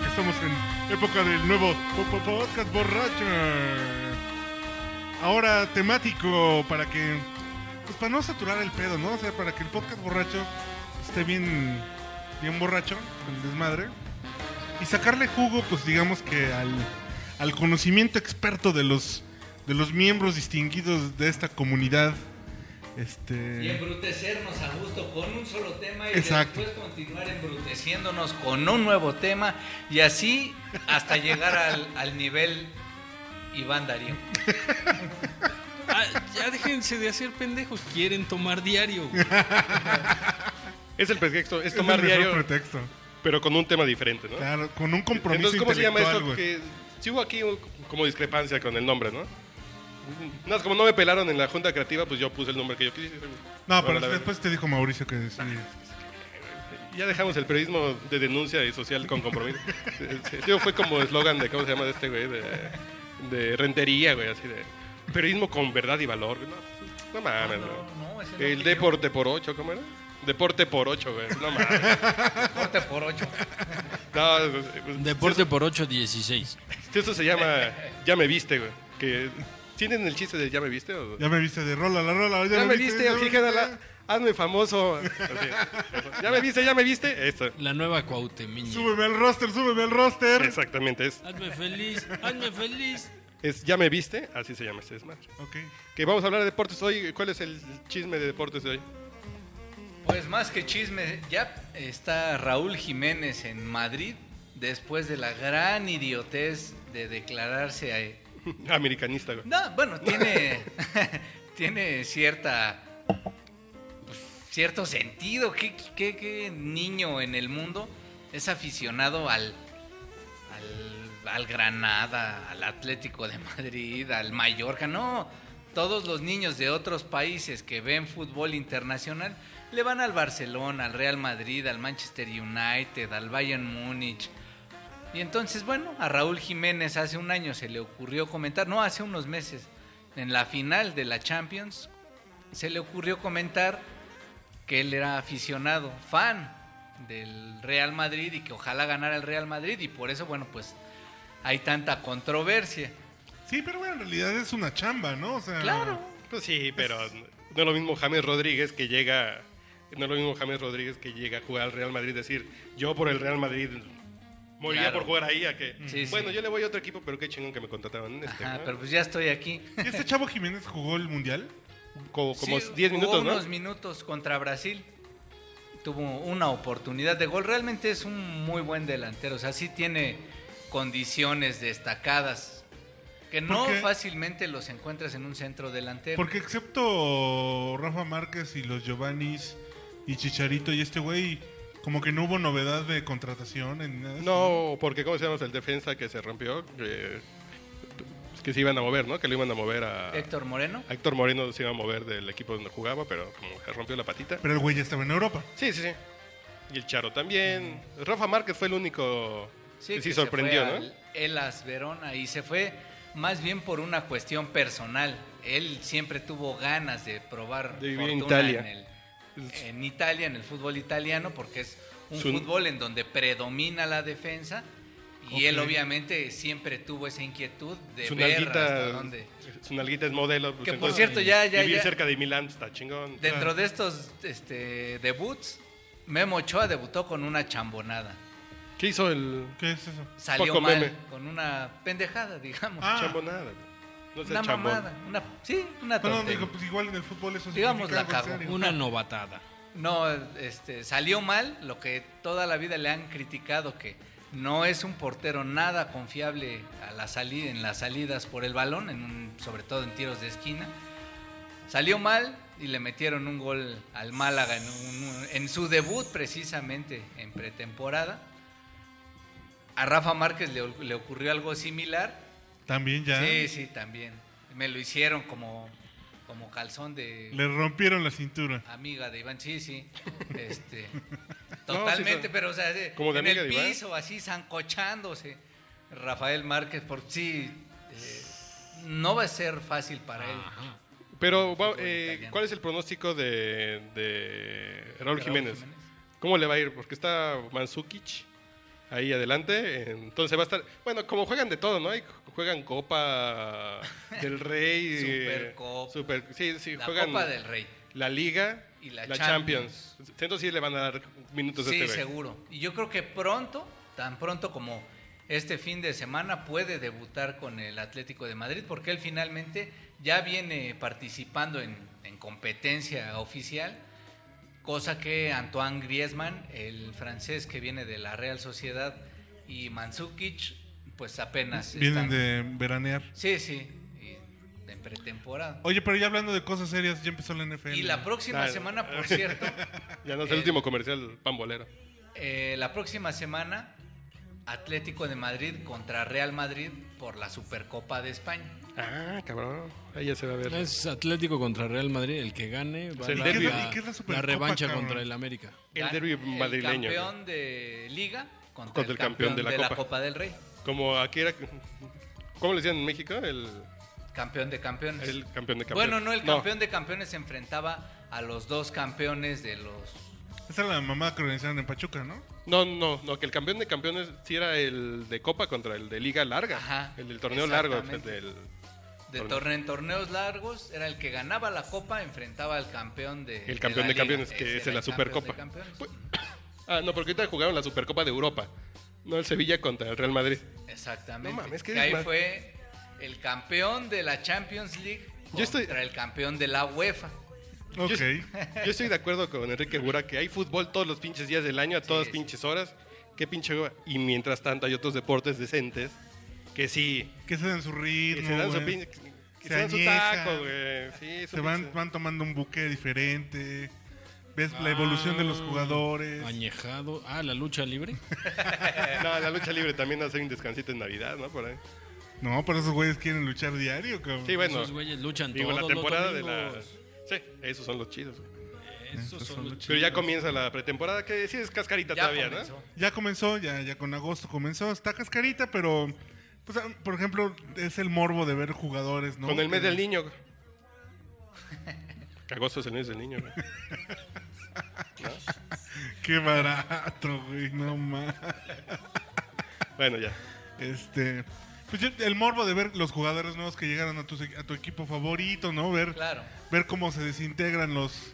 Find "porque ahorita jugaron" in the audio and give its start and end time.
386.94-387.54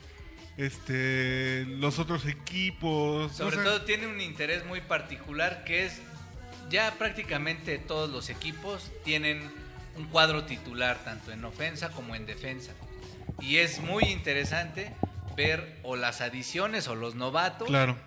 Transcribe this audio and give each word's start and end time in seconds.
Este. 0.57 1.65
Los 1.67 1.99
otros 1.99 2.25
equipos. 2.27 3.33
Sobre 3.33 3.57
todo 3.57 3.83
tiene 3.83 4.07
un 4.07 4.21
interés 4.21 4.65
muy 4.65 4.81
particular 4.81 5.65
que 5.65 5.87
es 5.87 6.01
ya 6.71 6.95
prácticamente 6.99 7.79
todos 7.79 8.09
los 8.09 8.31
equipos 8.31 8.93
tienen 9.05 9.43
un 9.97 10.07
cuadro 10.07 10.45
titular 10.45 11.03
tanto 11.03 11.33
en 11.33 11.45
ofensa 11.45 11.91
como 11.91 12.15
en 12.15 12.27
defensa. 12.27 12.75
Y 13.41 13.57
es 13.57 13.81
muy 13.81 14.05
interesante 14.05 14.93
ver 15.37 15.81
o 15.83 15.97
las 15.97 16.21
adiciones 16.21 16.87
o 16.87 16.95
los 16.95 17.17
novatos, 17.17 17.67
Claro. 17.67 17.99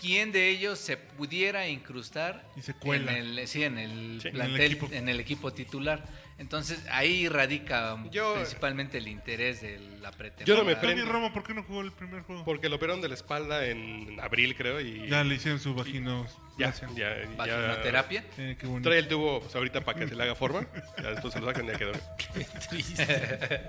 Quién 0.00 0.32
de 0.32 0.48
ellos 0.48 0.78
se 0.78 0.96
pudiera 0.96 1.68
incrustar 1.68 2.44
Y 2.56 2.62
se 2.62 2.74
cuela. 2.74 3.16
en 3.18 3.38
el, 3.38 3.48
sí, 3.48 3.64
en 3.64 3.78
el 3.78 4.20
Sí. 4.22 4.28
En 4.28 4.34
el 4.34 4.40
plantel, 4.40 4.72
equipo. 4.72 4.88
en 4.92 5.08
el 5.08 5.20
equipo 5.20 5.52
titular. 5.52 6.04
Entonces 6.38 6.78
ahí 6.90 7.28
radica 7.30 7.96
Yo- 8.10 8.34
principalmente 8.34 8.98
el 8.98 9.08
interés 9.08 9.62
de 9.62 9.78
la 10.02 10.10
pretemporada. 10.10 10.44
Yo 10.44 10.56
no 10.56 10.64
me 10.64 10.74
Tony 10.76 10.92
prendo. 10.94 11.10
Romo, 11.10 11.32
¿por 11.32 11.42
qué 11.42 11.54
no 11.54 11.62
jugó 11.62 11.80
el 11.80 11.92
primer 11.92 12.22
juego? 12.24 12.44
Porque 12.44 12.68
lo 12.68 12.76
operaron 12.76 13.00
de 13.00 13.08
la 13.08 13.14
espalda 13.14 13.64
en 13.66 14.20
abril, 14.20 14.54
creo, 14.54 14.78
y 14.80 15.08
Ya 15.08 15.24
le 15.24 15.34
hicieron 15.36 15.58
su 15.60 15.74
vagino. 15.74 16.26
ya, 16.58 16.74
ya, 16.74 16.88
ya- 16.94 17.26
Vaginoterapia. 17.38 18.22
Eh, 18.36 18.56
qué 18.60 18.66
bonito. 18.66 18.90
Trae 18.90 18.98
el 18.98 19.08
tubo 19.08 19.40
pues, 19.40 19.54
ahorita 19.56 19.80
para 19.82 19.98
que 19.98 20.08
se 20.08 20.14
le 20.14 20.22
haga 20.24 20.34
forma. 20.34 20.66
Ya 21.02 21.10
después 21.12 21.32
se 21.32 21.40
lo 21.40 21.46
sacan 21.46 21.64
y 21.64 21.68
ya 21.68 21.78
quedó. 21.78 21.92
Triste. 22.68 23.62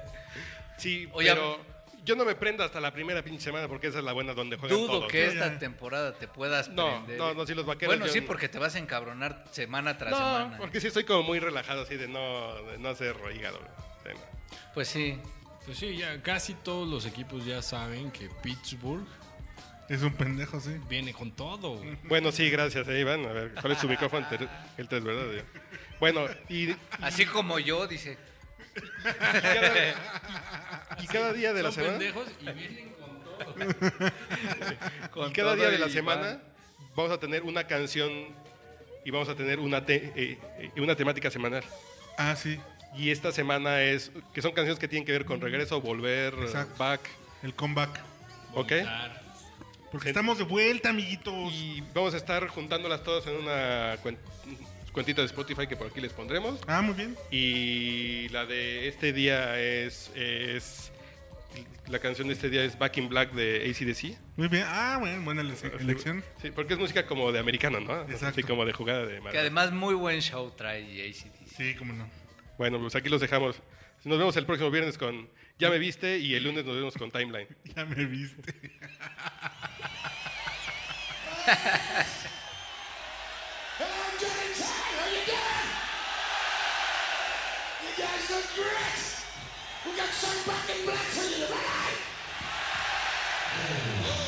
Sí, 0.77 1.07
Oye, 1.13 1.29
pero 1.33 1.59
yo 2.07 2.15
no 2.15 2.25
me 2.25 2.33
prendo 2.35 2.63
hasta 2.63 2.79
la 2.79 2.91
primera 2.91 3.21
pinche 3.21 3.43
semana 3.43 3.67
porque 3.67 3.87
esa 3.87 3.99
es 3.99 4.03
la 4.05 4.13
buena 4.13 4.33
donde 4.33 4.57
juegan 4.57 4.77
Dudo 4.77 4.87
todos. 4.99 5.11
que 5.11 5.25
¿no? 5.27 5.31
esta 5.33 5.59
temporada 5.59 6.13
te 6.17 6.27
puedas 6.27 6.69
No, 6.69 6.87
prender. 7.05 7.17
no, 7.19 7.33
no, 7.35 7.45
si 7.45 7.53
los 7.53 7.65
vaqueros 7.65 7.95
Bueno, 7.95 8.07
yo 8.07 8.13
sí, 8.13 8.21
porque 8.21 8.47
te 8.49 8.57
vas 8.57 8.73
a 8.75 8.79
encabronar 8.79 9.43
semana 9.51 9.97
tras 9.97 10.11
No, 10.11 10.17
semana. 10.17 10.57
porque 10.57 10.81
sí 10.81 10.87
estoy 10.87 11.03
como 11.03 11.21
muy 11.23 11.39
relajado 11.39 11.83
así 11.83 11.95
de 11.97 12.07
no, 12.07 12.55
de 12.63 12.77
no 12.79 12.89
hacer 12.89 13.15
hígado. 13.35 13.59
Sí. 14.03 14.11
Pues 14.73 14.87
sí. 14.87 15.19
Pues 15.65 15.77
sí, 15.77 15.97
ya 15.97 16.21
casi 16.23 16.53
todos 16.53 16.87
los 16.87 17.05
equipos 17.05 17.45
ya 17.45 17.61
saben 17.61 18.09
que 18.09 18.29
Pittsburgh 18.41 19.05
Es 19.89 20.01
un 20.01 20.13
pendejo, 20.13 20.59
sí. 20.61 20.77
viene 20.87 21.13
con 21.13 21.31
todo. 21.33 21.75
güey. 21.77 21.97
Bueno, 22.03 22.31
sí, 22.31 22.49
gracias, 22.49 22.87
eh, 22.87 22.99
Iván. 23.01 23.25
A 23.25 23.33
ver, 23.33 23.53
¿cuál 23.59 23.73
es 23.73 23.79
su 23.79 23.87
micrófono? 23.89 24.25
Te- 24.29 24.47
El 24.77 24.87
3, 24.87 25.03
¿verdad? 25.03 25.43
Bueno, 25.99 26.25
y 26.47 26.73
Así 27.01 27.25
como 27.25 27.59
yo, 27.59 27.85
dice. 27.85 28.17
Cada, 29.41 30.97
y 31.01 31.07
cada 31.07 31.33
día 31.33 31.53
de 31.53 31.63
la 31.63 31.71
semana, 31.71 31.97
y 32.03 32.51
vienen 32.53 32.93
con 32.93 33.23
todo. 33.23 33.55
con 35.11 35.29
y 35.29 35.33
cada 35.33 35.51
todo 35.51 35.55
día 35.55 35.69
de 35.69 35.77
la 35.79 35.89
semana 35.89 36.21
van. 36.21 36.41
vamos 36.95 37.11
a 37.11 37.19
tener 37.19 37.43
una 37.43 37.65
canción 37.65 38.11
y 39.05 39.11
vamos 39.11 39.29
a 39.29 39.35
tener 39.35 39.59
una, 39.59 39.85
te- 39.85 40.11
eh, 40.15 40.37
eh, 40.59 40.71
una 40.81 40.95
temática 40.95 41.29
semanal. 41.31 41.63
Ah, 42.17 42.35
sí. 42.35 42.59
Y 42.95 43.11
esta 43.11 43.31
semana 43.31 43.81
es 43.83 44.11
que 44.33 44.41
son 44.41 44.51
canciones 44.53 44.79
que 44.79 44.87
tienen 44.87 45.05
que 45.05 45.11
ver 45.11 45.25
con 45.25 45.39
regreso, 45.41 45.79
volver, 45.81 46.33
Exacto. 46.41 46.75
back, 46.77 47.01
El 47.43 47.53
comeback. 47.53 47.99
¿ok? 48.53 48.71
Porque 49.91 50.09
estamos 50.09 50.37
de 50.37 50.43
vuelta, 50.45 50.89
amiguitos. 50.89 51.53
Y 51.53 51.81
vamos 51.93 52.13
a 52.13 52.17
estar 52.17 52.47
juntándolas 52.47 53.03
todas 53.03 53.25
en 53.27 53.35
una 53.37 53.97
cuentita 54.97 55.21
de 55.21 55.27
Spotify 55.27 55.67
que 55.67 55.75
por 55.77 55.85
aquí 55.87 56.01
les 56.01 56.11
pondremos. 56.11 56.59
Ah, 56.65 56.81
muy 56.81 56.95
bien. 56.95 57.15
Y 57.29 58.27
la 58.29 58.47
de 58.47 58.87
este 58.87 59.13
día 59.13 59.59
es, 59.59 60.11
es 60.15 60.91
la 61.87 61.99
canción 61.99 62.27
de 62.29 62.33
este 62.33 62.49
día 62.49 62.63
es 62.63 62.79
Back 62.79 62.97
in 62.97 63.07
Black 63.07 63.31
de 63.33 63.69
ACDC. 63.69 64.17
Muy 64.37 64.47
bien. 64.47 64.63
Ah, 64.65 64.97
bueno, 64.99 65.21
buena 65.23 65.41
ele- 65.41 65.53
elección. 65.79 66.23
Sí, 66.41 66.49
porque 66.49 66.73
es 66.73 66.79
música 66.79 67.05
como 67.05 67.31
de 67.31 67.37
americano, 67.37 67.79
¿no? 67.79 68.01
Exacto. 68.01 68.25
Así 68.29 68.41
como 68.43 68.65
de 68.65 68.73
jugada 68.73 69.05
de 69.05 69.15
Que 69.17 69.21
madre. 69.21 69.37
además 69.39 69.71
muy 69.71 69.93
buen 69.93 70.19
show 70.21 70.49
trae 70.57 70.81
ACDC. 71.09 71.47
Sí, 71.55 71.75
cómo 71.75 71.93
no. 71.93 72.09
Bueno, 72.57 72.79
pues 72.79 72.95
aquí 72.95 73.07
los 73.07 73.21
dejamos. 73.21 73.61
Nos 74.03 74.17
vemos 74.17 74.35
el 74.35 74.47
próximo 74.47 74.71
viernes 74.71 74.97
con 74.97 75.29
Ya 75.59 75.69
me 75.69 75.77
viste 75.77 76.17
y 76.17 76.33
el 76.33 76.43
lunes 76.43 76.65
nos 76.65 76.75
vemos 76.75 76.95
con 76.97 77.11
Timeline. 77.11 77.47
Ya 77.75 77.85
me 77.85 78.03
viste. 78.05 78.51
guys 87.97 88.29
look 88.29 88.45
great. 88.53 89.25
We 89.85 89.97
got 89.97 90.09
some 90.09 90.45
back 90.45 90.69
in 90.69 90.85
black 90.85 90.97
for 90.97 91.25
you, 91.25 91.45
right? 94.13 94.26